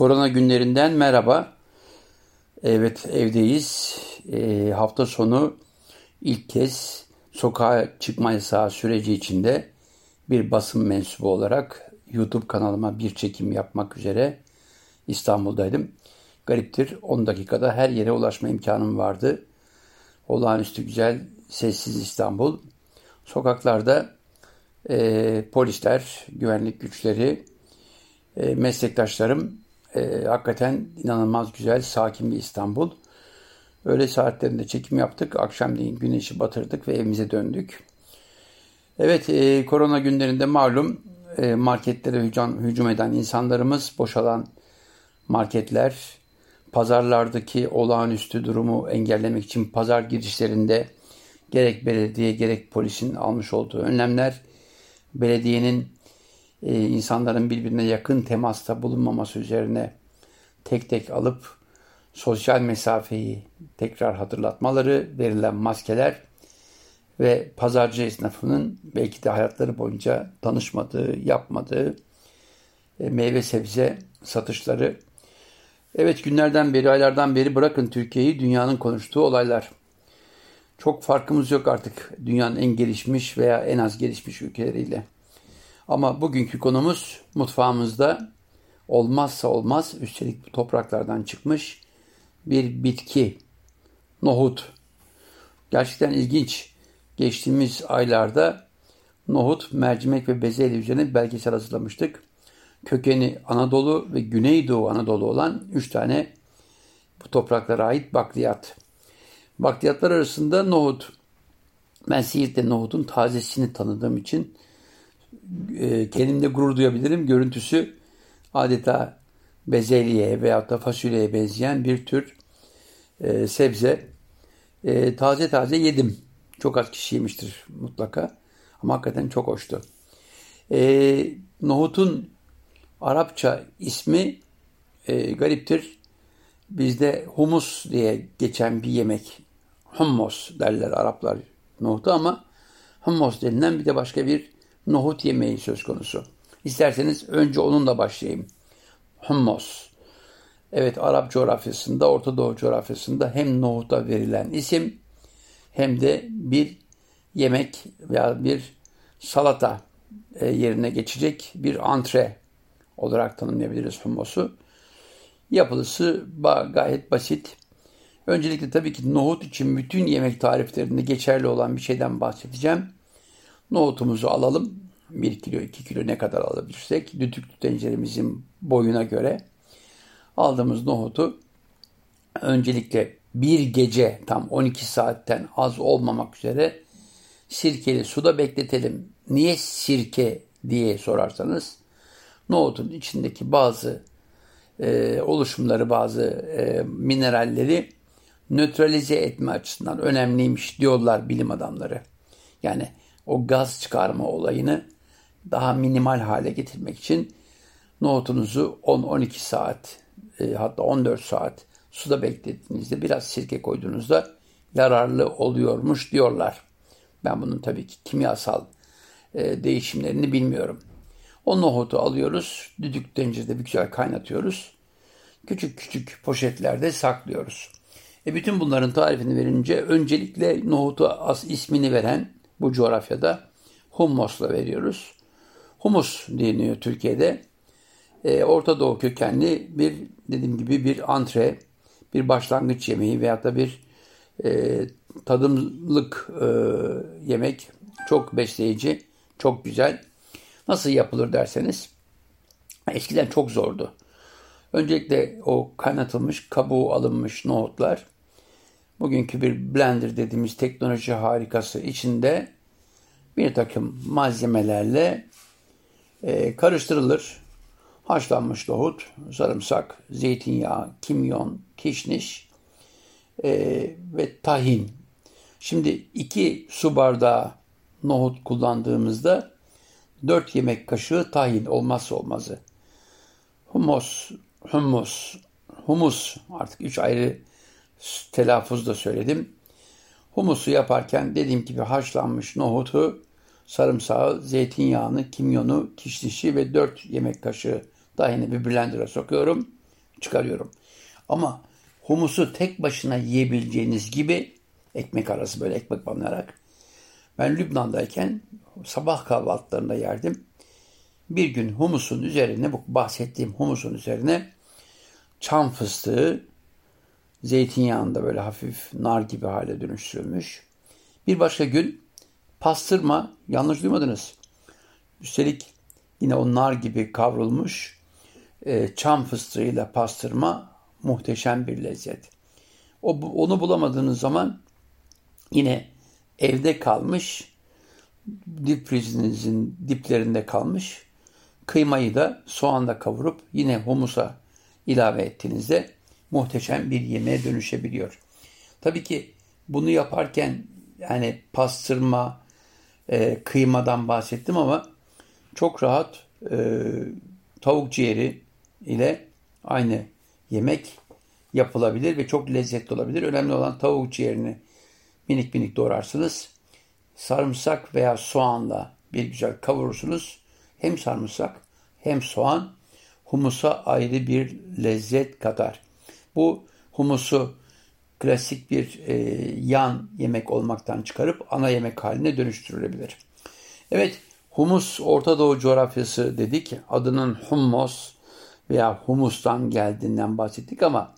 Korona 0.00 0.28
günlerinden 0.28 0.92
merhaba. 0.92 1.52
Evet 2.62 3.06
evdeyiz. 3.06 3.98
E, 4.32 4.70
hafta 4.76 5.06
sonu 5.06 5.56
ilk 6.22 6.48
kez 6.48 7.04
sokağa 7.32 7.88
çıkma 7.98 8.32
yasağı 8.32 8.70
süreci 8.70 9.12
içinde 9.12 9.68
bir 10.30 10.50
basın 10.50 10.86
mensubu 10.86 11.28
olarak 11.28 11.92
YouTube 12.12 12.46
kanalıma 12.46 12.98
bir 12.98 13.14
çekim 13.14 13.52
yapmak 13.52 13.96
üzere 13.96 14.38
İstanbul'daydım. 15.06 15.90
Gariptir 16.46 16.98
10 17.02 17.26
dakikada 17.26 17.72
her 17.72 17.88
yere 17.88 18.12
ulaşma 18.12 18.48
imkanım 18.48 18.98
vardı. 18.98 19.44
Olağanüstü 20.28 20.82
güzel, 20.82 21.20
sessiz 21.48 21.96
İstanbul. 21.96 22.58
Sokaklarda 23.24 24.10
e, 24.90 25.44
polisler, 25.52 26.26
güvenlik 26.28 26.80
güçleri, 26.80 27.44
e, 28.36 28.54
meslektaşlarım 28.54 29.59
e, 29.94 30.24
hakikaten 30.24 30.86
inanılmaz 31.04 31.52
güzel, 31.52 31.82
sakin 31.82 32.32
bir 32.32 32.36
İstanbul. 32.36 32.90
Öğle 33.84 34.08
saatlerinde 34.08 34.66
çekim 34.66 34.98
yaptık. 34.98 35.40
Akşamleyin 35.40 35.96
güneşi 35.96 36.38
batırdık 36.38 36.88
ve 36.88 36.94
evimize 36.94 37.30
döndük. 37.30 37.82
Evet, 38.98 39.30
e, 39.30 39.66
korona 39.66 39.98
günlerinde 39.98 40.46
malum 40.46 41.00
e, 41.38 41.54
marketlere 41.54 42.20
hücum, 42.20 42.60
hücum 42.64 42.88
eden 42.88 43.12
insanlarımız, 43.12 43.92
boşalan 43.98 44.46
marketler, 45.28 45.94
pazarlardaki 46.72 47.68
olağanüstü 47.68 48.44
durumu 48.44 48.88
engellemek 48.90 49.44
için 49.44 49.64
pazar 49.64 50.02
girişlerinde 50.02 50.88
gerek 51.50 51.86
belediye 51.86 52.32
gerek 52.32 52.70
polisin 52.70 53.14
almış 53.14 53.52
olduğu 53.52 53.78
önlemler, 53.78 54.40
belediyenin 55.14 55.88
e, 56.62 56.80
insanların 56.80 57.50
birbirine 57.50 57.82
yakın 57.82 58.22
temasta 58.22 58.82
bulunmaması 58.82 59.38
üzerine 59.38 59.92
tek 60.64 60.88
tek 60.88 61.10
alıp 61.10 61.60
sosyal 62.12 62.60
mesafeyi 62.60 63.42
tekrar 63.76 64.16
hatırlatmaları, 64.16 65.08
verilen 65.18 65.54
maskeler 65.54 66.22
ve 67.20 67.50
pazarcı 67.56 68.02
esnafının 68.02 68.80
belki 68.82 69.22
de 69.22 69.30
hayatları 69.30 69.78
boyunca 69.78 70.30
tanışmadığı, 70.42 71.18
yapmadığı 71.18 71.96
e, 73.00 73.10
meyve 73.10 73.42
sebze 73.42 73.98
satışları. 74.22 74.96
Evet 75.94 76.24
günlerden 76.24 76.74
beri, 76.74 76.90
aylardan 76.90 77.36
beri 77.36 77.54
bırakın 77.54 77.86
Türkiye'yi 77.86 78.40
dünyanın 78.40 78.76
konuştuğu 78.76 79.20
olaylar. 79.20 79.70
Çok 80.78 81.02
farkımız 81.02 81.50
yok 81.50 81.68
artık 81.68 82.12
dünyanın 82.26 82.56
en 82.56 82.76
gelişmiş 82.76 83.38
veya 83.38 83.64
en 83.64 83.78
az 83.78 83.98
gelişmiş 83.98 84.42
ülkeleriyle. 84.42 85.04
Ama 85.90 86.20
bugünkü 86.20 86.58
konumuz 86.58 87.20
mutfağımızda 87.34 88.32
olmazsa 88.88 89.48
olmaz, 89.48 89.94
üstelik 90.00 90.46
bu 90.46 90.52
topraklardan 90.52 91.22
çıkmış 91.22 91.80
bir 92.46 92.84
bitki, 92.84 93.38
nohut. 94.22 94.72
Gerçekten 95.70 96.10
ilginç. 96.10 96.74
Geçtiğimiz 97.16 97.82
aylarda 97.88 98.66
nohut, 99.28 99.72
mercimek 99.72 100.28
ve 100.28 100.42
bezelye 100.42 100.78
üzerine 100.78 101.14
belgesel 101.14 101.52
hazırlamıştık. 101.52 102.22
Kökeni 102.84 103.38
Anadolu 103.46 104.08
ve 104.12 104.20
Güneydoğu 104.20 104.90
Anadolu 104.90 105.26
olan 105.26 105.64
üç 105.72 105.90
tane 105.90 106.32
bu 107.24 107.30
topraklara 107.30 107.86
ait 107.86 108.14
bakliyat. 108.14 108.76
Bakliyatlar 109.58 110.10
arasında 110.10 110.62
nohut. 110.62 111.12
Ben 112.10 112.22
Siirt'te 112.22 112.68
nohutun 112.68 113.02
tazesini 113.02 113.72
tanıdığım 113.72 114.16
için 114.16 114.54
e, 115.78 116.10
kendimde 116.10 116.46
gurur 116.46 116.76
duyabilirim. 116.76 117.26
Görüntüsü 117.26 117.94
adeta 118.54 119.20
bezelye 119.66 120.42
veya 120.42 120.68
da 120.68 120.78
fasulyeye 120.78 121.32
benzeyen 121.32 121.84
bir 121.84 122.06
tür 122.06 122.36
e, 123.20 123.46
sebze. 123.46 124.06
E, 124.84 125.16
taze 125.16 125.50
taze 125.50 125.76
yedim. 125.76 126.18
Çok 126.58 126.78
az 126.78 126.90
kişi 126.90 127.14
yemiştir 127.14 127.64
mutlaka. 127.80 128.38
Ama 128.82 128.94
hakikaten 128.94 129.28
çok 129.28 129.46
hoştu. 129.46 129.80
E, 130.72 131.26
nohutun 131.62 132.30
Arapça 133.00 133.64
ismi 133.78 134.36
e, 135.06 135.32
gariptir. 135.32 136.00
Bizde 136.70 137.24
humus 137.26 137.90
diye 137.90 138.26
geçen 138.38 138.82
bir 138.82 138.88
yemek. 138.88 139.42
Hummus 139.84 140.58
derler 140.58 140.90
Araplar 140.90 141.38
nohutu 141.80 142.12
ama 142.12 142.44
hummus 143.00 143.42
denilen 143.42 143.78
bir 143.78 143.84
de 143.84 143.94
başka 143.94 144.26
bir 144.26 144.50
nohut 144.92 145.24
yemeği 145.24 145.58
söz 145.58 145.82
konusu. 145.82 146.24
İsterseniz 146.64 147.28
önce 147.28 147.60
onunla 147.60 147.98
başlayayım. 147.98 148.46
Hummus. 149.18 149.90
Evet 150.72 150.98
Arap 150.98 151.30
coğrafyasında, 151.30 152.10
Orta 152.10 152.36
Doğu 152.36 152.56
coğrafyasında 152.56 153.30
hem 153.34 153.60
nohuta 153.60 154.06
verilen 154.06 154.50
isim 154.50 154.98
hem 155.72 156.00
de 156.00 156.26
bir 156.28 156.78
yemek 157.34 157.84
veya 158.00 158.44
bir 158.44 158.76
salata 159.18 159.80
e, 160.40 160.46
yerine 160.46 160.90
geçecek 160.90 161.52
bir 161.54 161.92
antre 161.92 162.36
olarak 162.96 163.38
tanımlayabiliriz 163.38 164.04
hummusu. 164.04 164.56
Yapılısı 165.50 166.26
gayet 166.72 167.10
basit. 167.10 167.56
Öncelikle 168.26 168.70
tabii 168.70 168.92
ki 168.92 169.14
nohut 169.14 169.44
için 169.44 169.76
bütün 169.76 170.06
yemek 170.06 170.40
tariflerinde 170.40 171.02
geçerli 171.02 171.46
olan 171.46 171.76
bir 171.76 171.80
şeyden 171.80 172.20
bahsedeceğim. 172.20 172.86
Nohutumuzu 173.70 174.28
alalım. 174.28 174.74
1 175.10 175.40
kilo 175.40 175.60
2 175.60 175.84
kilo 175.84 176.06
ne 176.06 176.18
kadar 176.18 176.40
alabilirsek 176.40 177.12
düdüklü 177.12 177.56
tenceremizin 177.60 178.44
boyuna 178.62 179.02
göre 179.02 179.40
aldığımız 180.36 180.86
nohutu 180.86 181.38
öncelikle 182.40 183.16
bir 183.34 183.60
gece 183.60 184.20
tam 184.26 184.48
12 184.48 184.84
saatten 184.86 185.48
az 185.56 185.78
olmamak 185.78 186.36
üzere 186.36 186.78
sirkeli 187.48 188.04
suda 188.04 188.38
bekletelim. 188.38 189.08
Niye 189.30 189.56
sirke 189.56 190.42
diye 190.68 190.98
sorarsanız 190.98 191.76
nohutun 192.48 192.90
içindeki 192.90 193.52
bazı 193.52 194.02
e, 194.80 195.20
oluşumları, 195.22 195.90
bazı 195.90 196.22
e, 196.58 196.82
mineralleri 196.82 197.88
nötralize 198.50 199.14
etme 199.14 199.52
açısından 199.52 199.98
önemliymiş 199.98 200.80
diyorlar 200.80 201.28
bilim 201.28 201.50
adamları. 201.50 202.02
Yani 202.62 202.88
o 203.26 203.46
gaz 203.46 203.80
çıkarma 203.80 204.24
olayını 204.24 204.84
daha 205.50 205.72
minimal 205.72 206.20
hale 206.20 206.50
getirmek 206.50 206.98
için 206.98 207.34
nohutunuzu 208.00 208.78
10-12 208.82 209.30
saat 209.38 209.96
e, 210.40 210.54
hatta 210.54 210.82
14 210.82 211.20
saat 211.20 211.66
suda 211.90 212.22
beklettiğinizde 212.22 213.02
biraz 213.02 213.26
sirke 213.26 213.62
koyduğunuzda 213.62 214.30
yararlı 214.74 215.28
oluyormuş 215.28 216.12
diyorlar. 216.12 216.60
Ben 217.24 217.42
bunun 217.42 217.58
tabii 217.58 217.86
ki 217.86 217.96
kimyasal 218.04 218.64
e, 219.34 219.64
değişimlerini 219.64 220.32
bilmiyorum. 220.32 220.80
O 221.46 221.60
nohutu 221.60 221.98
alıyoruz, 221.98 222.70
düdük 222.82 223.14
tencerede 223.14 223.58
bir 223.58 223.64
güzel 223.64 223.90
kaynatıyoruz. 223.90 224.72
Küçük 225.46 225.78
küçük 225.78 226.20
poşetlerde 226.24 226.92
saklıyoruz. 226.92 227.72
E 228.26 228.34
bütün 228.34 228.60
bunların 228.60 228.92
tarifini 228.92 229.36
verince 229.36 229.82
öncelikle 229.82 230.70
nohutu 230.70 231.08
as 231.08 231.44
ismini 231.44 231.92
veren 231.92 232.32
bu 232.60 232.72
coğrafyada 232.72 233.40
hummosla 233.90 234.50
veriyoruz. 234.50 235.14
Humus 235.78 236.28
deniyor 236.28 236.76
Türkiye'de. 236.76 237.42
E, 238.24 238.44
Orta 238.44 238.80
Doğu 238.80 238.98
kökenli 238.98 239.66
bir 239.70 239.94
dediğim 240.28 240.58
gibi 240.58 240.84
bir 240.84 241.14
antre, 241.14 241.58
bir 242.14 242.28
başlangıç 242.28 242.88
yemeği 242.88 243.20
veyahut 243.20 243.44
da 243.44 243.56
bir 243.56 243.82
e, 244.44 244.80
tadımlık 245.24 246.30
e, 246.40 246.46
yemek. 247.26 247.70
Çok 248.08 248.36
besleyici, 248.36 249.02
çok 249.38 249.64
güzel. 249.64 250.02
Nasıl 250.68 250.90
yapılır 250.90 251.32
derseniz 251.32 251.90
eskiden 252.92 253.26
çok 253.26 253.50
zordu. 253.50 253.92
Öncelikle 254.72 255.40
o 255.44 255.76
kaynatılmış, 255.76 256.48
kabuğu 256.48 256.92
alınmış 256.92 257.44
nohutlar 257.44 258.06
bugünkü 259.00 259.42
bir 259.42 259.74
blender 259.74 260.16
dediğimiz 260.16 260.56
teknoloji 260.56 261.12
harikası 261.12 261.80
içinde 261.80 262.48
bir 263.36 263.54
takım 263.54 264.02
malzemelerle 264.06 265.26
e, 266.22 266.56
karıştırılır. 266.56 267.40
Haşlanmış 268.04 268.68
nohut, 268.68 269.06
sarımsak, 269.32 269.98
zeytinyağı, 270.10 270.90
kimyon, 271.02 271.60
kişniş 271.76 272.48
e, 273.44 273.50
ve 274.16 274.40
tahin. 274.42 274.90
Şimdi 275.60 276.04
iki 276.14 276.66
su 276.70 276.96
bardağı 276.96 277.50
nohut 278.04 278.44
kullandığımızda 278.44 279.50
4 280.26 280.54
yemek 280.54 280.86
kaşığı 280.86 281.30
tahin 281.32 281.66
olmazsa 281.66 282.14
olmazı. 282.14 282.58
Humus, 283.66 284.30
humus, 284.60 285.36
humus 285.86 286.36
artık 286.50 286.80
üç 286.80 286.98
ayrı 286.98 287.38
telaffuzda 288.32 288.94
söyledim. 288.94 289.48
Humusu 290.30 290.70
yaparken 290.70 291.34
dediğim 291.34 291.64
gibi 291.64 291.80
haşlanmış 291.80 292.56
nohutu, 292.56 293.22
sarımsağı, 293.66 294.42
zeytinyağını, 294.42 295.30
kimyonu, 295.30 295.90
kişnişi 295.96 296.56
ve 296.56 296.74
4 296.74 297.06
yemek 297.06 297.42
kaşığı 297.42 297.84
tahini 298.16 298.52
bir 298.52 298.64
blender'a 298.64 299.06
sokuyorum. 299.06 299.68
çıkarıyorum. 300.20 300.70
Ama 301.28 301.62
humusu 302.02 302.52
tek 302.52 302.82
başına 302.82 303.16
yiyebileceğiniz 303.16 304.10
gibi 304.10 304.54
ekmek 304.94 305.30
arası 305.30 305.60
böyle 305.60 305.74
ekmek 305.74 306.06
banlayarak 306.06 306.60
ben 307.38 307.56
Lübnan'dayken 307.56 308.40
sabah 308.84 309.24
kahvaltılarında 309.24 309.94
yerdim. 309.94 310.44
Bir 311.30 311.48
gün 311.48 311.72
humusun 311.72 312.22
üzerine 312.22 312.72
bu 312.72 312.84
bahsettiğim 312.88 313.52
humusun 313.52 313.94
üzerine 313.94 314.52
çam 315.40 315.70
fıstığı 315.70 316.44
zeytinyağında 317.44 318.22
böyle 318.22 318.40
hafif 318.40 318.94
nar 318.94 319.20
gibi 319.20 319.46
hale 319.46 319.80
dönüştürülmüş. 319.80 320.66
Bir 321.26 321.40
başka 321.40 321.64
gün 321.64 322.00
pastırma 322.60 323.32
yanlış 323.48 323.82
duymadınız. 323.82 324.34
Üstelik 325.20 325.74
yine 326.20 326.34
o 326.34 326.54
nar 326.54 326.72
gibi 326.72 327.12
kavrulmuş 327.12 328.00
e, 328.66 328.94
çam 328.94 329.24
fıstığıyla 329.24 329.92
pastırma 329.92 330.70
muhteşem 331.02 331.66
bir 331.66 331.84
lezzet. 331.84 332.30
O, 333.02 333.10
onu 333.20 333.60
bulamadığınız 333.60 334.20
zaman 334.20 334.60
yine 335.52 335.88
evde 336.38 336.78
kalmış 336.78 337.52
dip 338.66 338.86
frizinizin 338.86 339.76
diplerinde 339.88 340.46
kalmış 340.46 341.06
kıymayı 341.66 342.14
da 342.14 342.42
soğanla 342.46 342.98
kavurup 342.98 343.40
yine 343.52 343.78
humusa 343.78 344.34
ilave 344.86 345.22
ettiğinizde 345.22 345.90
muhteşem 346.30 346.90
bir 346.90 347.00
yemeğe 347.00 347.44
dönüşebiliyor. 347.44 348.18
Tabii 348.80 349.04
ki 349.04 349.30
bunu 349.68 349.90
yaparken 349.90 350.64
yani 350.98 351.40
pastırma, 351.52 352.40
e, 353.08 353.42
kıymadan 353.44 354.08
bahsettim 354.08 354.56
ama 354.56 354.88
çok 355.54 355.82
rahat 355.82 356.24
e, 356.50 356.56
tavuk 357.60 357.92
ciğeri 357.92 358.40
ile 358.86 359.24
aynı 359.64 360.02
yemek 360.50 360.98
yapılabilir 361.54 362.16
ve 362.16 362.26
çok 362.26 362.50
lezzetli 362.50 362.94
olabilir. 362.94 363.22
Önemli 363.22 363.52
olan 363.52 363.78
tavuk 363.78 364.12
ciğerini 364.12 364.58
minik 365.28 365.54
minik 365.54 365.76
doğrarsınız. 365.76 366.48
Sarımsak 367.16 367.94
veya 367.94 368.16
soğanla 368.16 368.92
bir 369.12 369.24
güzel 369.24 369.56
kavurursunuz. 369.60 370.40
Hem 370.78 370.98
sarımsak 370.98 371.56
hem 372.00 372.22
soğan 372.22 372.72
humusa 373.24 373.82
ayrı 373.86 374.26
bir 374.26 374.56
lezzet 374.82 375.38
katar. 375.38 375.80
Bu 376.36 376.64
humusu 376.92 377.54
klasik 378.18 378.70
bir 378.70 379.00
e, 379.06 379.14
yan 379.60 380.10
yemek 380.18 380.50
olmaktan 380.50 381.02
çıkarıp 381.02 381.46
ana 381.50 381.68
yemek 381.68 382.04
haline 382.04 382.36
dönüştürülebilir. 382.36 383.18
Evet, 383.90 384.18
humus 384.50 385.00
Orta 385.00 385.38
Doğu 385.38 385.58
coğrafyası 385.58 386.38
dedik. 386.38 386.74
Adının 386.88 387.34
hummus 387.34 388.14
veya 388.70 388.94
humustan 389.06 389.70
geldiğinden 389.70 390.38
bahsettik 390.38 390.82
ama 390.82 391.14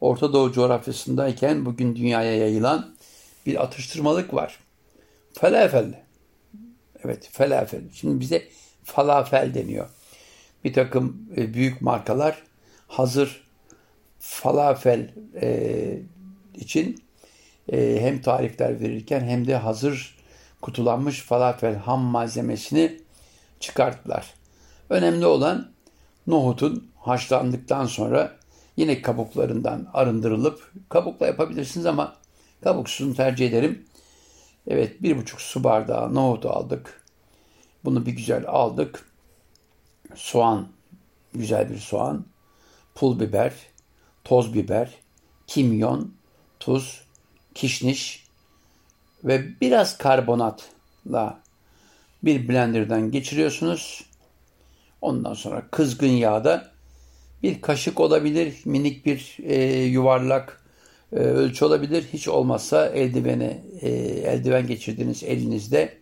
Orta 0.00 0.32
Doğu 0.32 0.52
coğrafyasındayken 0.52 1.66
bugün 1.66 1.96
dünyaya 1.96 2.36
yayılan 2.36 2.94
bir 3.46 3.62
atıştırmalık 3.62 4.34
var. 4.34 4.58
Falafel. 5.32 6.02
Evet, 7.04 7.28
falafel. 7.32 7.80
Şimdi 7.92 8.20
bize 8.20 8.48
falafel 8.84 9.54
deniyor. 9.54 9.88
Bir 10.64 10.72
takım 10.72 11.28
e, 11.36 11.54
büyük 11.54 11.82
markalar 11.82 12.42
hazır 12.88 13.47
falafel 14.18 15.14
e, 15.40 15.98
için 16.54 17.02
e, 17.72 17.98
hem 18.00 18.20
tarifler 18.20 18.80
verirken 18.80 19.20
hem 19.20 19.46
de 19.46 19.56
hazır 19.56 20.18
kutulanmış 20.60 21.22
falafel 21.22 21.76
ham 21.76 22.00
malzemesini 22.00 23.00
çıkarttılar. 23.60 24.34
Önemli 24.90 25.26
olan 25.26 25.70
nohutun 26.26 26.90
haşlandıktan 26.96 27.86
sonra 27.86 28.36
yine 28.76 29.02
kabuklarından 29.02 29.86
arındırılıp 29.94 30.72
kabukla 30.88 31.26
yapabilirsiniz 31.26 31.86
ama 31.86 32.16
kabuksuzunu 32.64 33.14
tercih 33.14 33.48
ederim. 33.48 33.84
Evet 34.66 35.02
bir 35.02 35.16
buçuk 35.16 35.40
su 35.40 35.64
bardağı 35.64 36.14
nohutu 36.14 36.50
aldık. 36.50 37.02
Bunu 37.84 38.06
bir 38.06 38.12
güzel 38.12 38.44
aldık. 38.46 39.08
Soğan, 40.14 40.68
güzel 41.34 41.70
bir 41.70 41.78
soğan, 41.78 42.24
pul 42.94 43.20
biber, 43.20 43.52
toz 44.28 44.54
biber, 44.54 44.90
kimyon, 45.46 46.14
tuz, 46.60 47.00
kişniş 47.54 48.24
ve 49.24 49.60
biraz 49.60 49.98
karbonatla 49.98 51.40
bir 52.22 52.48
blenderdan 52.48 53.10
geçiriyorsunuz. 53.10 54.04
Ondan 55.00 55.34
sonra 55.34 55.68
kızgın 55.70 56.08
yağda 56.08 56.70
bir 57.42 57.60
kaşık 57.60 58.00
olabilir, 58.00 58.54
minik 58.64 59.06
bir 59.06 59.36
e, 59.42 59.82
yuvarlak 59.84 60.64
e, 61.12 61.16
ölçü 61.16 61.64
olabilir. 61.64 62.04
Hiç 62.12 62.28
olmazsa 62.28 62.86
eldivene, 62.86 63.62
e, 63.80 63.88
eldiven 64.24 64.66
geçirdiğiniz 64.66 65.22
elinizde 65.22 65.98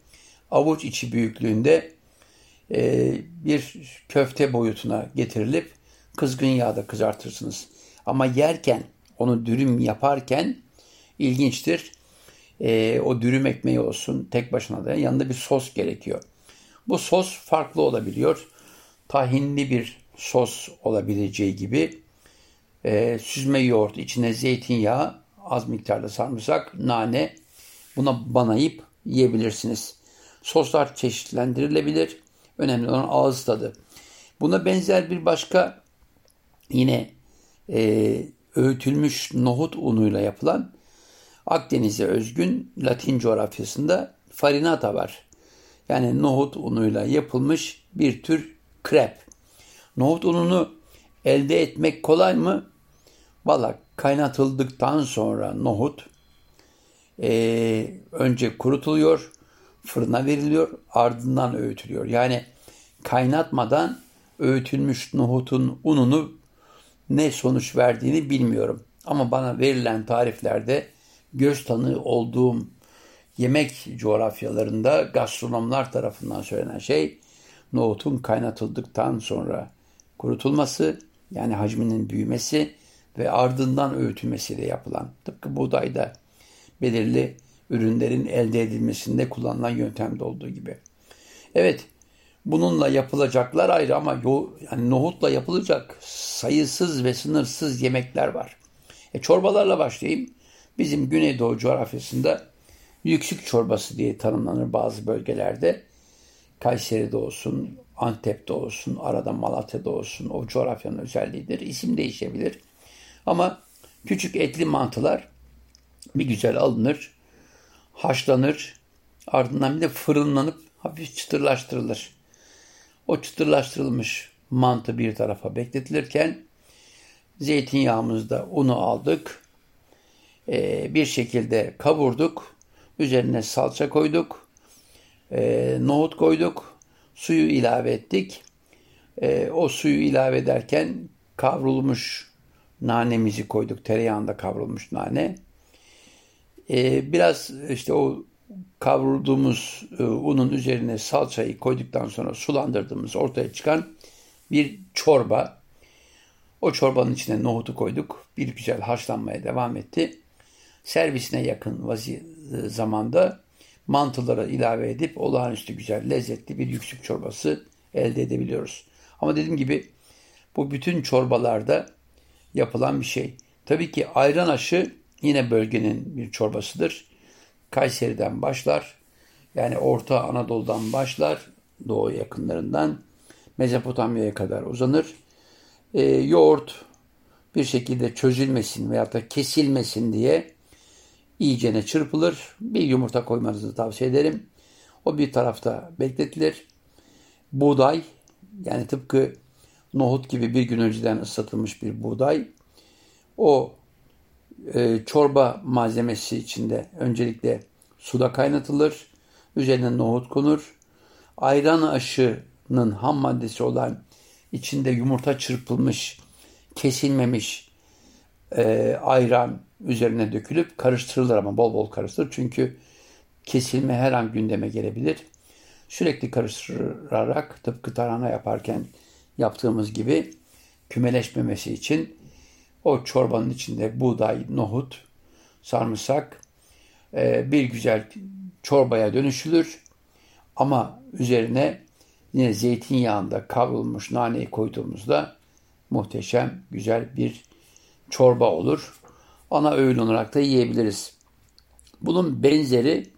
avuç 0.51 0.85
içi 0.85 1.13
büyüklüğünde 1.13 1.93
e, 2.71 3.13
bir 3.45 3.75
köfte 4.09 4.53
boyutuna 4.53 5.07
getirilip 5.17 5.73
kızgın 6.17 6.47
yağda 6.47 6.87
kızartırsınız. 6.87 7.76
Ama 8.07 8.27
yerken, 8.27 8.83
onu 9.19 9.47
dürüm 9.47 9.79
yaparken 9.79 10.57
ilginçtir. 11.19 11.93
E, 12.61 13.01
o 13.01 13.23
dürüm 13.23 13.47
ekmeği 13.47 13.81
olsun 13.81 14.29
tek 14.31 14.53
başına 14.53 14.85
da 14.85 14.95
yanında 14.95 15.29
bir 15.29 15.35
sos 15.35 15.75
gerekiyor. 15.75 16.23
Bu 16.89 16.99
sos 16.99 17.39
farklı 17.39 17.83
olabiliyor. 17.83 18.49
Tahinli 19.09 19.71
bir 19.71 19.97
sos 20.17 20.69
olabileceği 20.83 21.57
gibi 21.57 22.03
e, 22.85 23.19
süzme 23.19 23.59
yoğurt, 23.59 23.99
içine 23.99 24.33
zeytinyağı, 24.33 25.15
az 25.45 25.69
miktarda 25.69 26.09
sarımsak, 26.09 26.75
nane 26.75 27.37
buna 27.97 28.35
banayıp 28.35 28.83
yiyebilirsiniz. 29.05 29.97
Soslar 30.43 30.95
çeşitlendirilebilir. 30.95 32.17
Önemli 32.59 32.89
olan 32.89 33.07
ağız 33.11 33.45
tadı. 33.45 33.73
Buna 34.41 34.65
benzer 34.65 35.11
bir 35.11 35.25
başka 35.25 35.83
yine 36.71 37.16
e, 37.73 38.23
öğütülmüş 38.57 39.35
nohut 39.35 39.77
unuyla 39.77 40.21
yapılan 40.21 40.73
Akdeniz'e 41.47 42.05
özgün 42.05 42.73
Latin 42.79 43.19
coğrafyasında 43.19 44.15
farinata 44.31 44.95
var. 44.95 45.27
Yani 45.89 46.23
nohut 46.23 46.57
unuyla 46.57 47.05
yapılmış 47.05 47.83
bir 47.95 48.23
tür 48.23 48.57
krep. 48.83 49.19
Nohut 49.97 50.25
ununu 50.25 50.69
elde 51.25 51.63
etmek 51.63 52.03
kolay 52.03 52.35
mı? 52.35 52.67
Valla 53.47 53.79
kaynatıldıktan 53.97 55.03
sonra 55.03 55.55
nohut 55.55 56.07
e, 57.23 57.95
önce 58.13 58.59
kurutuluyor, 58.59 59.33
fırına 59.87 60.27
veriliyor, 60.27 60.69
ardından 60.91 61.55
öğütülüyor. 61.55 62.05
Yani 62.05 62.45
kaynatmadan 63.03 64.01
öğütülmüş 64.39 65.15
nohutun 65.15 65.81
ununu 65.85 66.33
ne 67.11 67.31
sonuç 67.31 67.77
verdiğini 67.77 68.31
bilmiyorum. 68.31 68.83
Ama 69.05 69.31
bana 69.31 69.59
verilen 69.59 70.07
tariflerde 70.07 70.87
göz 71.35 71.65
tanığı 71.65 72.01
olduğum 72.03 72.67
yemek 73.39 73.89
coğrafyalarında 73.97 75.03
gastronomlar 75.03 75.93
tarafından 75.93 76.43
söylenen 76.43 76.79
şey 76.79 77.19
nohutun 77.73 78.19
kaynatıldıktan 78.19 79.19
sonra 79.19 79.71
kurutulması 80.19 80.99
yani 81.31 81.55
hacminin 81.55 82.11
büyümesi 82.11 82.75
ve 83.19 83.31
ardından 83.31 83.95
öğütülmesiyle 83.95 84.67
yapılan 84.67 85.11
tıpkı 85.25 85.57
buğdayda 85.57 86.13
belirli 86.83 87.37
ürünlerin 87.71 88.27
elde 88.27 88.63
edilmesinde 88.63 89.29
kullanılan 89.29 89.71
yöntemde 89.71 90.25
olduğu 90.25 90.49
gibi. 90.49 90.79
Evet 91.55 91.85
bununla 92.47 92.89
yapılacaklar 92.89 93.71
ayrı 93.71 93.97
ama 93.97 94.21
yo, 94.25 94.51
yani 94.71 94.91
nohutla 94.91 95.31
yapılacak 95.31 95.97
sayısız 96.01 97.05
ve 97.05 97.15
sınırsız 97.15 97.83
yemekler 97.83 98.29
var. 98.29 98.57
E, 99.15 99.21
çorbalarla 99.21 99.79
başlayayım. 99.79 100.31
Bizim 100.79 101.09
Güneydoğu 101.09 101.59
coğrafyasında 101.59 102.47
yüksük 103.05 103.47
çorbası 103.47 103.99
diye 103.99 104.19
tanımlanır 104.19 104.73
bazı 104.73 105.07
bölgelerde. 105.07 105.83
Kayseri'de 106.61 107.17
olsun, 107.17 107.79
Antep'te 107.97 108.53
olsun, 108.53 108.99
arada 109.01 109.33
Malatya'da 109.33 109.91
olsun 109.91 110.29
o 110.29 110.47
coğrafyanın 110.47 110.99
özelliğidir. 110.99 111.61
İsim 111.61 111.97
değişebilir. 111.97 112.59
Ama 113.27 113.63
küçük 114.07 114.37
etli 114.37 114.65
mantılar 114.65 115.29
bir 116.15 116.25
güzel 116.25 116.57
alınır, 116.57 117.11
haşlanır, 117.93 118.75
ardından 119.27 119.77
bir 119.77 119.81
de 119.81 119.89
fırınlanıp 119.89 120.59
hafif 120.79 121.17
çıtırlaştırılır. 121.17 122.16
O 123.09 123.21
çıtırlaştırılmış 123.21 124.31
mantı 124.51 124.99
bir 124.99 125.15
tarafa 125.15 125.57
bekletilirken 125.57 126.39
zeytinyağımızda 127.41 128.47
unu 128.51 128.77
aldık. 128.77 129.43
Ee, 130.49 130.95
bir 130.95 131.07
şekilde 131.07 131.75
kavurduk. 131.79 132.57
Üzerine 132.99 133.43
salça 133.43 133.89
koyduk. 133.89 134.49
Ee, 135.33 135.79
nohut 135.81 136.17
koyduk. 136.17 136.79
Suyu 137.15 137.49
ilave 137.49 137.93
ettik. 137.93 138.43
Ee, 139.23 139.51
o 139.51 139.69
suyu 139.69 140.01
ilave 140.01 140.39
ederken 140.39 141.09
kavrulmuş 141.37 142.31
nanemizi 142.81 143.49
koyduk. 143.49 143.85
Tereyağında 143.85 144.37
kavrulmuş 144.37 144.93
nane. 144.93 145.37
Biraz 147.13 147.51
işte 147.71 147.93
o 147.93 148.25
kavrulduğumuz 148.79 149.83
e, 149.99 150.03
unun 150.03 150.51
üzerine 150.51 150.99
salçayı 150.99 151.59
koyduktan 151.59 152.09
sonra 152.09 152.35
sulandırdığımız 152.35 153.17
ortaya 153.17 153.53
çıkan 153.53 153.89
bir 154.51 154.81
çorba. 154.95 155.61
O 156.61 156.73
çorbanın 156.73 157.15
içine 157.15 157.43
nohutu 157.43 157.75
koyduk. 157.75 158.27
Bir 158.37 158.49
güzel 158.49 158.81
haşlanmaya 158.81 159.45
devam 159.45 159.77
etti. 159.77 160.19
Servisine 160.85 161.43
yakın 161.43 161.89
vazi 161.89 162.23
e, 162.53 162.69
zamanda 162.69 163.41
mantıları 163.87 164.51
ilave 164.51 164.91
edip 164.91 165.19
olağanüstü 165.19 165.73
güzel, 165.73 166.11
lezzetli 166.11 166.59
bir 166.59 166.67
yüksük 166.67 167.05
çorbası 167.05 167.65
elde 167.95 168.23
edebiliyoruz. 168.23 168.85
Ama 169.21 169.37
dediğim 169.37 169.57
gibi 169.57 169.87
bu 170.57 170.71
bütün 170.71 171.03
çorbalarda 171.03 171.87
yapılan 172.55 173.01
bir 173.01 173.07
şey. 173.07 173.35
Tabii 173.67 173.91
ki 173.91 174.09
ayran 174.09 174.49
aşı 174.49 174.95
yine 175.23 175.51
bölgenin 175.51 176.17
bir 176.17 176.31
çorbasıdır. 176.31 177.05
Kayseri'den 177.71 178.43
başlar. 178.43 178.95
Yani 179.55 179.79
Orta 179.79 180.25
Anadolu'dan 180.25 180.93
başlar. 180.93 181.53
Doğu 181.89 182.11
yakınlarından 182.11 182.99
Mezopotamya'ya 183.59 184.35
kadar 184.35 184.63
uzanır. 184.63 185.15
E, 185.95 186.03
yoğurt 186.03 186.85
bir 187.55 187.65
şekilde 187.65 188.15
çözülmesin 188.15 188.91
veya 188.91 189.13
da 189.13 189.29
kesilmesin 189.29 190.13
diye 190.13 190.55
iyicene 191.39 191.87
çırpılır. 191.87 192.57
Bir 192.61 192.83
yumurta 192.83 193.25
koymanızı 193.25 193.75
tavsiye 193.75 194.11
ederim. 194.11 194.47
O 195.05 195.19
bir 195.19 195.33
tarafta 195.33 195.93
bekletilir. 196.01 196.67
Buğday 197.53 198.03
yani 198.65 198.87
tıpkı 198.87 199.33
nohut 199.95 200.29
gibi 200.29 200.55
bir 200.55 200.63
gün 200.63 200.79
önceden 200.79 201.17
ıslatılmış 201.17 201.83
bir 201.83 202.03
buğday. 202.03 202.49
O 203.37 203.73
e, 204.75 205.05
çorba 205.07 205.61
malzemesi 205.65 206.37
içinde 206.37 206.87
öncelikle 206.99 207.63
suda 207.99 208.33
kaynatılır. 208.33 209.07
Üzerine 209.57 209.99
nohut 209.99 210.29
konur. 210.29 210.75
Ayran 211.37 211.83
aşının 211.83 212.91
ham 212.91 213.17
maddesi 213.17 213.63
olan 213.63 214.03
içinde 214.53 214.91
yumurta 214.91 215.39
çırpılmış, 215.39 216.19
kesilmemiş 216.75 217.69
e, 218.57 218.97
ayran 219.03 219.59
üzerine 219.85 220.33
dökülüp 220.33 220.79
karıştırılır 220.79 221.37
ama 221.37 221.57
bol 221.57 221.75
bol 221.75 221.87
karıştırılır. 221.87 222.33
Çünkü 222.33 222.77
kesilme 223.45 223.95
her 223.95 224.13
an 224.13 224.33
gündeme 224.33 224.69
gelebilir. 224.69 225.17
Sürekli 225.89 226.31
karıştırarak 226.31 227.63
tıpkı 227.65 227.95
tarhana 227.95 228.29
yaparken 228.29 228.85
yaptığımız 229.39 229.93
gibi 229.93 230.31
kümeleşmemesi 230.91 231.73
için 231.73 232.17
o 232.87 233.05
çorbanın 233.05 233.51
içinde 233.51 234.01
buğday, 234.01 234.47
nohut, 234.49 235.05
sarımsak 235.63 236.41
e, 237.15 237.53
bir 237.53 237.65
güzel 237.65 238.09
çorbaya 238.63 239.15
dönüşülür. 239.15 239.83
Ama 240.57 241.03
üzerine 241.13 241.81
yine 242.33 242.53
zeytinyağında 242.53 243.47
kavrulmuş 243.47 244.11
naneyi 244.11 244.51
koyduğumuzda 244.51 245.37
muhteşem 245.91 246.63
güzel 246.71 247.17
bir 247.17 247.43
çorba 248.11 248.51
olur. 248.51 249.01
Ana 249.51 249.73
öğün 249.73 249.99
olarak 249.99 250.35
da 250.35 250.41
yiyebiliriz. 250.41 251.15
Bunun 252.01 252.43
benzeri 252.43 253.11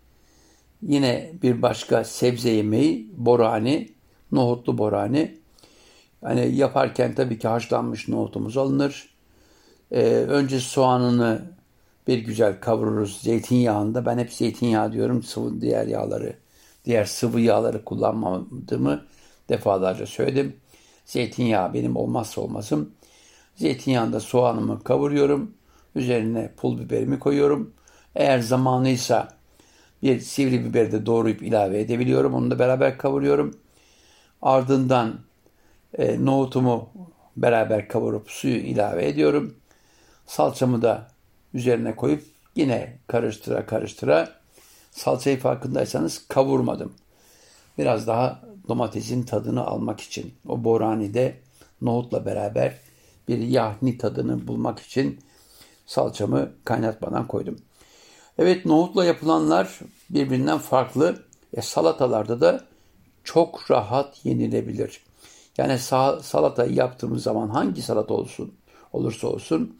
yine 0.82 1.32
bir 1.42 1.62
başka 1.62 2.04
sebze 2.04 2.50
yemeği 2.50 3.10
borani, 3.16 3.92
nohutlu 4.32 4.78
borani. 4.78 5.38
Yani 6.22 6.56
yaparken 6.56 7.14
tabii 7.14 7.38
ki 7.38 7.48
haşlanmış 7.48 8.08
nohutumuz 8.08 8.56
alınır. 8.56 9.17
Ee, 9.92 10.00
önce 10.28 10.60
soğanını 10.60 11.42
bir 12.06 12.18
güzel 12.18 12.60
kavururuz 12.60 13.20
zeytinyağında. 13.20 14.06
Ben 14.06 14.18
hep 14.18 14.32
zeytinyağı 14.32 14.92
diyorum. 14.92 15.22
Sıvı 15.22 15.60
diğer 15.60 15.86
yağları, 15.86 16.36
diğer 16.84 17.04
sıvı 17.04 17.40
yağları 17.40 17.84
kullanmadığımı 17.84 19.06
defalarca 19.48 20.06
söyledim. 20.06 20.56
Zeytinyağı 21.04 21.74
benim 21.74 21.96
olmazsa 21.96 22.40
olmazım. 22.40 22.92
Zeytinyağında 23.56 24.20
soğanımı 24.20 24.84
kavuruyorum. 24.84 25.54
Üzerine 25.94 26.52
pul 26.56 26.78
biberimi 26.78 27.18
koyuyorum. 27.18 27.74
Eğer 28.14 28.38
zamanıysa 28.38 29.28
bir 30.02 30.20
sivri 30.20 30.64
biberi 30.64 30.92
de 30.92 31.06
doğrayıp 31.06 31.42
ilave 31.42 31.80
edebiliyorum. 31.80 32.34
Onu 32.34 32.50
da 32.50 32.58
beraber 32.58 32.98
kavuruyorum. 32.98 33.54
Ardından 34.42 35.20
e, 35.98 36.24
nohutumu 36.24 36.90
beraber 37.36 37.88
kavurup 37.88 38.30
suyu 38.30 38.56
ilave 38.56 39.08
ediyorum. 39.08 39.57
Salçamı 40.28 40.82
da 40.82 41.08
üzerine 41.54 41.96
koyup 41.96 42.24
yine 42.56 42.98
karıştıra 43.06 43.66
karıştıra 43.66 44.28
salçayı 44.90 45.40
farkındaysanız 45.40 46.28
kavurmadım. 46.28 46.92
Biraz 47.78 48.06
daha 48.06 48.42
domatesin 48.68 49.22
tadını 49.22 49.66
almak 49.66 50.00
için 50.00 50.34
o 50.48 50.64
boranide 50.64 51.36
nohutla 51.82 52.26
beraber 52.26 52.78
bir 53.28 53.38
yahni 53.38 53.98
tadını 53.98 54.48
bulmak 54.48 54.78
için 54.78 55.18
salçamı 55.86 56.50
kaynatmadan 56.64 57.26
koydum. 57.26 57.58
Evet 58.38 58.66
nohutla 58.66 59.04
yapılanlar 59.04 59.78
birbirinden 60.10 60.58
farklı. 60.58 61.22
E, 61.54 61.62
salatalarda 61.62 62.40
da 62.40 62.64
çok 63.24 63.70
rahat 63.70 64.24
yenilebilir. 64.24 65.00
Yani 65.58 65.78
salata 66.22 66.66
yaptığımız 66.66 67.22
zaman 67.22 67.48
hangi 67.48 67.82
salata 67.82 68.14
olsun 68.14 68.54
olursa 68.92 69.28
olsun, 69.28 69.78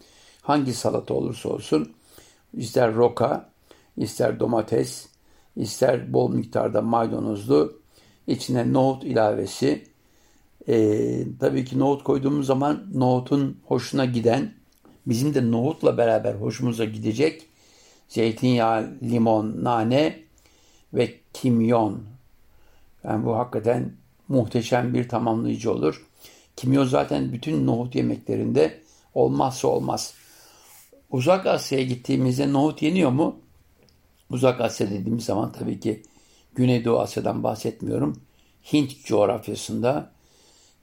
hangi 0.49 0.75
salata 0.75 1.14
olursa 1.14 1.49
olsun, 1.49 1.93
ister 2.55 2.95
roka, 2.95 3.50
ister 3.97 4.40
domates, 4.40 5.09
ister 5.57 6.12
bol 6.12 6.31
miktarda 6.31 6.83
maydanozlu, 6.83 7.81
içine 8.26 8.73
nohut 8.73 9.05
ilavesi. 9.05 9.88
E, 10.69 11.25
tabii 11.40 11.64
ki 11.64 11.78
nohut 11.78 12.05
koyduğumuz 12.05 12.47
zaman 12.47 12.87
nohutun 12.95 13.59
hoşuna 13.67 14.05
giden, 14.05 14.55
bizim 15.07 15.35
de 15.35 15.50
nohutla 15.50 15.99
beraber 15.99 16.35
hoşumuza 16.35 16.85
gidecek 16.85 17.49
zeytinyağı, 18.09 18.90
limon, 19.02 19.64
nane 19.64 20.23
ve 20.95 21.14
kimyon. 21.33 22.02
Yani 23.05 23.25
bu 23.25 23.37
hakikaten 23.37 23.93
muhteşem 24.28 24.95
bir 24.95 25.09
tamamlayıcı 25.09 25.73
olur. 25.73 26.07
Kimyon 26.57 26.85
zaten 26.85 27.33
bütün 27.33 27.67
nohut 27.67 27.95
yemeklerinde 27.95 28.81
olmazsa 29.14 29.69
olmaz. 29.69 30.14
Uzak 31.11 31.47
Asya'ya 31.47 31.85
gittiğimizde 31.85 32.53
nohut 32.53 32.83
yeniyor 32.83 33.11
mu? 33.11 33.41
Uzak 34.31 34.61
Asya 34.61 34.91
dediğimiz 34.91 35.25
zaman 35.25 35.53
tabii 35.53 35.81
ki 35.81 36.03
Güneydoğu 36.55 37.00
Asya'dan 37.00 37.43
bahsetmiyorum. 37.43 38.21
Hint 38.73 39.05
coğrafyasında, 39.05 40.11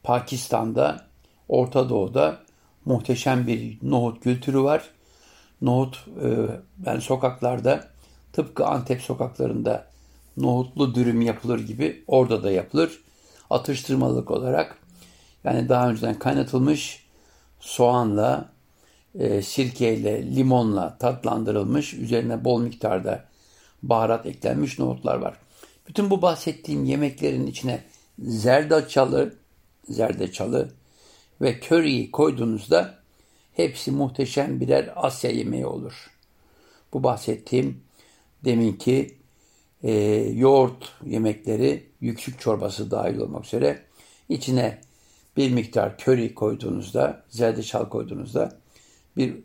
Pakistan'da, 0.03 1.07
Orta 1.49 1.89
Doğu'da 1.89 2.39
muhteşem 2.85 3.47
bir 3.47 3.77
nohut 3.81 4.23
kültürü 4.23 4.61
var. 4.61 4.89
Nohut 5.61 6.05
e, 6.23 6.27
yani 6.85 7.01
sokaklarda 7.01 7.87
tıpkı 8.33 8.65
Antep 8.65 9.01
sokaklarında 9.01 9.87
nohutlu 10.37 10.95
dürüm 10.95 11.21
yapılır 11.21 11.59
gibi 11.59 12.03
orada 12.07 12.43
da 12.43 12.51
yapılır. 12.51 13.01
Atıştırmalık 13.49 14.31
olarak 14.31 14.77
yani 15.43 15.69
daha 15.69 15.89
önceden 15.89 16.19
kaynatılmış 16.19 17.05
soğanla, 17.59 18.49
e, 19.19 19.41
sirkeyle, 19.41 20.35
limonla 20.35 20.97
tatlandırılmış, 20.97 21.93
üzerine 21.93 22.45
bol 22.45 22.61
miktarda 22.61 23.25
baharat 23.83 24.25
eklenmiş 24.25 24.79
nohutlar 24.79 25.15
var. 25.15 25.37
Bütün 25.87 26.09
bu 26.09 26.21
bahsettiğim 26.21 26.85
yemeklerin 26.85 27.47
içine 27.47 27.83
zerdeçalı, 28.19 29.35
zerdeçalı 29.89 30.69
ve 31.41 31.59
köriyi 31.59 32.11
koyduğunuzda 32.11 32.95
hepsi 33.53 33.91
muhteşem 33.91 34.59
birer 34.59 34.93
Asya 34.95 35.31
yemeği 35.31 35.65
olur. 35.65 36.11
Bu 36.93 37.03
bahsettiğim 37.03 37.81
deminki 38.45 39.17
e, 39.83 39.93
yoğurt 40.33 40.91
yemekleri, 41.05 41.89
yüksük 42.01 42.39
çorbası 42.39 42.91
dahil 42.91 43.17
olmak 43.17 43.45
üzere 43.45 43.81
içine 44.29 44.81
bir 45.37 45.51
miktar 45.51 45.97
köri 45.97 46.35
koyduğunuzda, 46.35 47.23
zerdeçal 47.29 47.89
koyduğunuzda 47.89 48.64
bir 49.17 49.35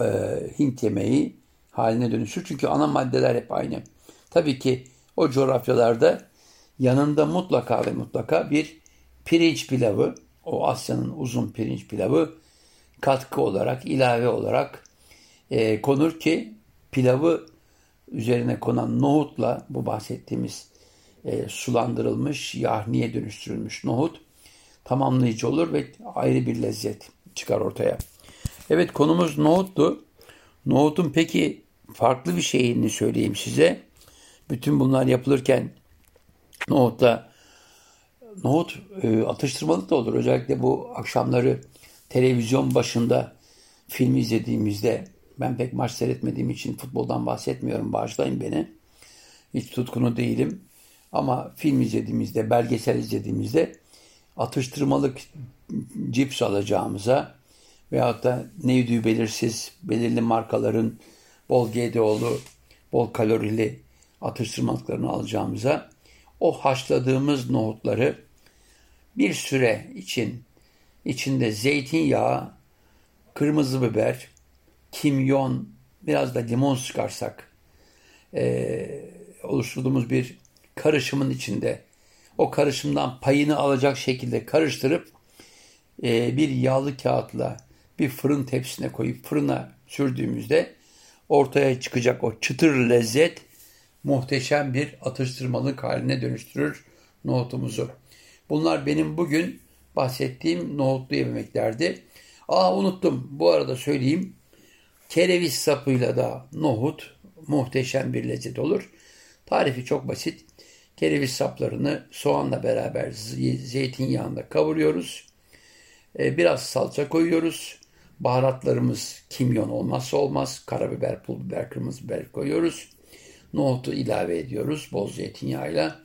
e, 0.00 0.06
Hint 0.58 0.82
yemeği 0.82 1.36
haline 1.70 2.12
dönüşür. 2.12 2.44
Çünkü 2.44 2.66
ana 2.66 2.86
maddeler 2.86 3.34
hep 3.34 3.52
aynı. 3.52 3.82
Tabii 4.30 4.58
ki 4.58 4.84
o 5.16 5.30
coğrafyalarda 5.30 6.28
yanında 6.78 7.26
mutlaka 7.26 7.86
ve 7.86 7.90
mutlaka 7.90 8.50
bir 8.50 8.80
pirinç 9.24 9.66
pilavı, 9.66 10.14
o 10.44 10.66
Asya'nın 10.66 11.14
uzun 11.16 11.48
pirinç 11.48 11.88
pilavı 11.88 12.34
katkı 13.00 13.40
olarak, 13.40 13.86
ilave 13.86 14.28
olarak 14.28 14.84
e, 15.50 15.82
konur 15.82 16.20
ki 16.20 16.54
pilavı 16.92 17.46
üzerine 18.08 18.60
konan 18.60 19.00
nohutla 19.00 19.66
bu 19.70 19.86
bahsettiğimiz 19.86 20.68
e, 21.24 21.48
sulandırılmış, 21.48 22.54
yahniye 22.54 23.14
dönüştürülmüş 23.14 23.84
nohut 23.84 24.20
tamamlayıcı 24.84 25.48
olur 25.48 25.72
ve 25.72 25.86
ayrı 26.14 26.46
bir 26.46 26.62
lezzet 26.62 27.10
çıkar 27.34 27.60
ortaya. 27.60 27.98
Evet 28.70 28.92
konumuz 28.92 29.38
nohuttu. 29.38 30.04
Nohutun 30.66 31.12
peki 31.14 31.62
farklı 31.94 32.36
bir 32.36 32.42
şeyini 32.42 32.90
söyleyeyim 32.90 33.36
size. 33.36 33.80
Bütün 34.50 34.80
bunlar 34.80 35.06
yapılırken 35.06 35.70
nohutla 36.68 37.32
nohut 38.44 38.78
e, 39.02 39.22
atıştırmalık 39.22 39.90
da 39.90 39.94
olur. 39.94 40.14
Özellikle 40.14 40.62
bu 40.62 40.92
akşamları 40.94 41.60
televizyon 42.08 42.74
başında 42.74 43.32
film 43.88 44.16
izlediğimizde 44.16 45.04
ben 45.40 45.56
pek 45.56 45.72
maç 45.72 45.90
seyretmediğim 45.90 46.50
için 46.50 46.76
futboldan 46.76 47.26
bahsetmiyorum. 47.26 47.92
Bağışlayın 47.92 48.40
beni. 48.40 48.68
Hiç 49.54 49.70
tutkunu 49.70 50.16
değilim. 50.16 50.60
Ama 51.12 51.52
film 51.56 51.80
izlediğimizde, 51.80 52.50
belgesel 52.50 52.98
izlediğimizde 52.98 53.76
atıştırmalık 54.36 55.18
cips 56.10 56.42
alacağımıza 56.42 57.35
veyahut 57.92 58.24
da 58.24 58.46
neydi 58.64 59.04
belirsiz 59.04 59.72
belirli 59.82 60.20
markaların 60.20 60.98
bol 61.48 61.72
GDO'lu, 61.72 62.40
bol 62.92 63.06
kalorili 63.06 63.80
atıştırmalıklarını 64.20 65.10
alacağımıza 65.10 65.90
o 66.40 66.52
haşladığımız 66.52 67.50
nohutları 67.50 68.18
bir 69.16 69.34
süre 69.34 69.86
için 69.94 70.42
içinde 71.04 71.52
zeytinyağı, 71.52 72.52
kırmızı 73.34 73.82
biber, 73.82 74.28
kimyon, 74.92 75.68
biraz 76.02 76.34
da 76.34 76.38
limon 76.38 76.74
sıkarsak 76.74 77.52
e, 78.34 79.10
oluşturduğumuz 79.42 80.10
bir 80.10 80.38
karışımın 80.74 81.30
içinde 81.30 81.82
o 82.38 82.50
karışımdan 82.50 83.20
payını 83.20 83.56
alacak 83.56 83.98
şekilde 83.98 84.46
karıştırıp 84.46 85.08
e, 86.02 86.36
bir 86.36 86.48
yağlı 86.48 86.96
kağıtla 86.96 87.65
bir 87.98 88.08
fırın 88.08 88.44
tepsisine 88.44 88.92
koyup 88.92 89.24
fırına 89.24 89.72
sürdüğümüzde 89.86 90.74
ortaya 91.28 91.80
çıkacak 91.80 92.24
o 92.24 92.40
çıtır 92.40 92.76
lezzet 92.76 93.42
muhteşem 94.04 94.74
bir 94.74 94.94
atıştırmalık 95.02 95.84
haline 95.84 96.22
dönüştürür 96.22 96.84
nohutumuzu. 97.24 97.90
Bunlar 98.48 98.86
benim 98.86 99.16
bugün 99.16 99.60
bahsettiğim 99.96 100.78
nohutlu 100.78 101.16
yemeklerdi. 101.16 102.02
Aa 102.48 102.76
unuttum. 102.76 103.28
Bu 103.30 103.50
arada 103.50 103.76
söyleyeyim. 103.76 104.36
Kereviz 105.08 105.54
sapıyla 105.54 106.16
da 106.16 106.46
nohut 106.52 107.16
muhteşem 107.46 108.12
bir 108.12 108.24
lezzet 108.24 108.58
olur. 108.58 108.90
Tarifi 109.46 109.84
çok 109.84 110.08
basit. 110.08 110.44
Kereviz 110.96 111.32
saplarını 111.32 112.06
soğanla 112.10 112.62
beraber 112.62 113.10
zeytinyağında 113.10 114.48
kavuruyoruz. 114.48 115.26
Ee, 116.18 116.36
biraz 116.36 116.62
salça 116.62 117.08
koyuyoruz. 117.08 117.80
Baharatlarımız 118.20 119.22
kimyon 119.30 119.68
olmazsa 119.68 120.16
olmaz. 120.16 120.62
Karabiber, 120.66 121.22
pul 121.22 121.40
biber, 121.44 121.70
kırmızı 121.70 122.04
biber 122.04 122.32
koyuyoruz. 122.32 122.88
Nohutu 123.54 123.92
ilave 123.92 124.38
ediyoruz 124.38 124.88
bol 124.92 125.10
zeytinyağıyla. 125.10 126.00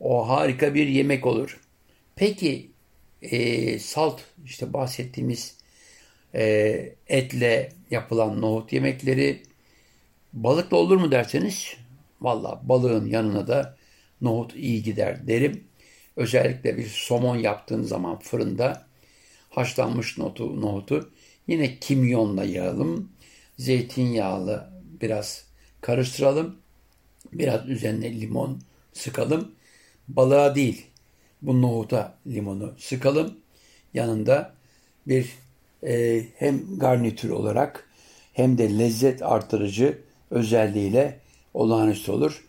O 0.00 0.28
harika 0.28 0.74
bir 0.74 0.86
yemek 0.86 1.26
olur. 1.26 1.60
Peki 2.16 2.70
e, 3.22 3.78
salt 3.78 4.20
işte 4.44 4.72
bahsettiğimiz 4.72 5.56
e, 6.34 6.42
etle 7.08 7.72
yapılan 7.90 8.40
nohut 8.40 8.72
yemekleri 8.72 9.42
balıkla 10.32 10.76
olur 10.76 10.96
mu 10.96 11.10
derseniz 11.10 11.76
valla 12.20 12.60
balığın 12.62 13.06
yanına 13.06 13.48
da 13.48 13.76
nohut 14.20 14.56
iyi 14.56 14.82
gider 14.82 15.26
derim. 15.26 15.64
Özellikle 16.16 16.76
bir 16.76 16.86
somon 16.86 17.36
yaptığın 17.36 17.82
zaman 17.82 18.18
fırında 18.18 18.89
haşlanmış 19.50 20.18
nohutu, 20.18 20.60
nohutu 20.60 21.10
yine 21.46 21.78
kimyonla 21.78 22.44
yağalım. 22.44 23.12
Zeytinyağlı 23.58 24.70
biraz 25.00 25.44
karıştıralım. 25.80 26.56
Biraz 27.32 27.68
üzerine 27.68 28.20
limon 28.20 28.60
sıkalım. 28.92 29.52
Balığa 30.08 30.54
değil 30.54 30.86
bu 31.42 31.62
nohuta 31.62 32.18
limonu 32.26 32.74
sıkalım. 32.78 33.34
Yanında 33.94 34.54
bir 35.06 35.38
e, 35.86 36.24
hem 36.36 36.78
garnitür 36.78 37.30
olarak 37.30 37.88
hem 38.32 38.58
de 38.58 38.78
lezzet 38.78 39.22
artırıcı 39.22 39.98
özelliğiyle 40.30 41.20
olağanüstü 41.54 42.12
olur. 42.12 42.44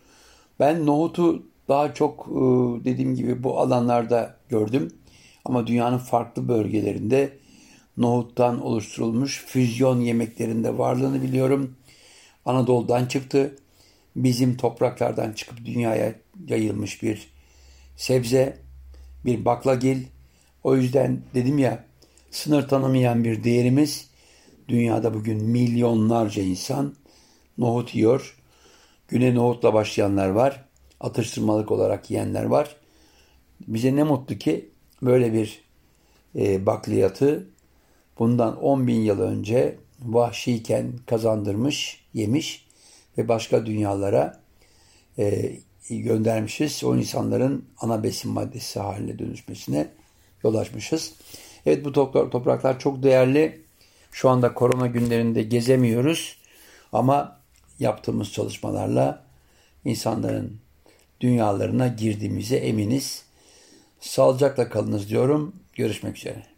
Ben 0.60 0.86
nohutu 0.86 1.42
daha 1.68 1.94
çok 1.94 2.26
e, 2.28 2.40
dediğim 2.84 3.14
gibi 3.14 3.42
bu 3.42 3.58
alanlarda 3.60 4.36
gördüm. 4.48 4.92
Ama 5.44 5.66
dünyanın 5.66 5.98
farklı 5.98 6.48
bölgelerinde 6.48 7.38
nohuttan 7.96 8.62
oluşturulmuş 8.62 9.44
füzyon 9.46 10.00
yemeklerinde 10.00 10.78
varlığını 10.78 11.22
biliyorum. 11.22 11.76
Anadolu'dan 12.44 13.06
çıktı. 13.06 13.56
Bizim 14.16 14.56
topraklardan 14.56 15.32
çıkıp 15.32 15.64
dünyaya 15.64 16.14
yayılmış 16.48 17.02
bir 17.02 17.28
sebze, 17.96 18.58
bir 19.24 19.44
baklagil. 19.44 20.02
O 20.64 20.76
yüzden 20.76 21.22
dedim 21.34 21.58
ya 21.58 21.84
sınır 22.30 22.68
tanımayan 22.68 23.24
bir 23.24 23.44
değerimiz. 23.44 24.10
Dünyada 24.68 25.14
bugün 25.14 25.44
milyonlarca 25.44 26.42
insan 26.42 26.94
nohut 27.58 27.94
yiyor. 27.94 28.36
Güne 29.08 29.34
nohutla 29.34 29.74
başlayanlar 29.74 30.28
var. 30.28 30.64
Atıştırmalık 31.00 31.70
olarak 31.70 32.10
yiyenler 32.10 32.44
var. 32.44 32.76
Bize 33.68 33.96
ne 33.96 34.02
mutlu 34.02 34.38
ki 34.38 34.71
böyle 35.02 35.32
bir 35.32 35.64
e, 36.36 36.66
bakliyatı 36.66 37.46
bundan 38.18 38.62
10 38.62 38.86
bin 38.86 39.00
yıl 39.00 39.20
önce 39.20 39.76
vahşiyken 40.02 40.92
kazandırmış, 41.06 42.04
yemiş 42.14 42.66
ve 43.18 43.28
başka 43.28 43.66
dünyalara 43.66 44.40
e, 45.18 45.52
göndermişiz. 45.90 46.84
O 46.84 46.96
insanların 46.96 47.64
ana 47.78 48.02
besin 48.02 48.32
maddesi 48.32 48.80
haline 48.80 49.18
dönüşmesine 49.18 49.88
yol 50.44 50.54
açmışız. 50.54 51.12
Evet 51.66 51.84
bu 51.84 51.92
topraklar 52.30 52.78
çok 52.78 53.02
değerli. 53.02 53.62
Şu 54.12 54.28
anda 54.28 54.54
korona 54.54 54.86
günlerinde 54.86 55.42
gezemiyoruz. 55.42 56.36
Ama 56.92 57.40
yaptığımız 57.78 58.32
çalışmalarla 58.32 59.24
insanların 59.84 60.60
dünyalarına 61.20 61.88
girdiğimize 61.88 62.56
eminiz. 62.56 63.24
Sağlıcakla 64.02 64.68
kalınız 64.68 65.08
diyorum. 65.08 65.56
Görüşmek 65.72 66.16
üzere. 66.18 66.51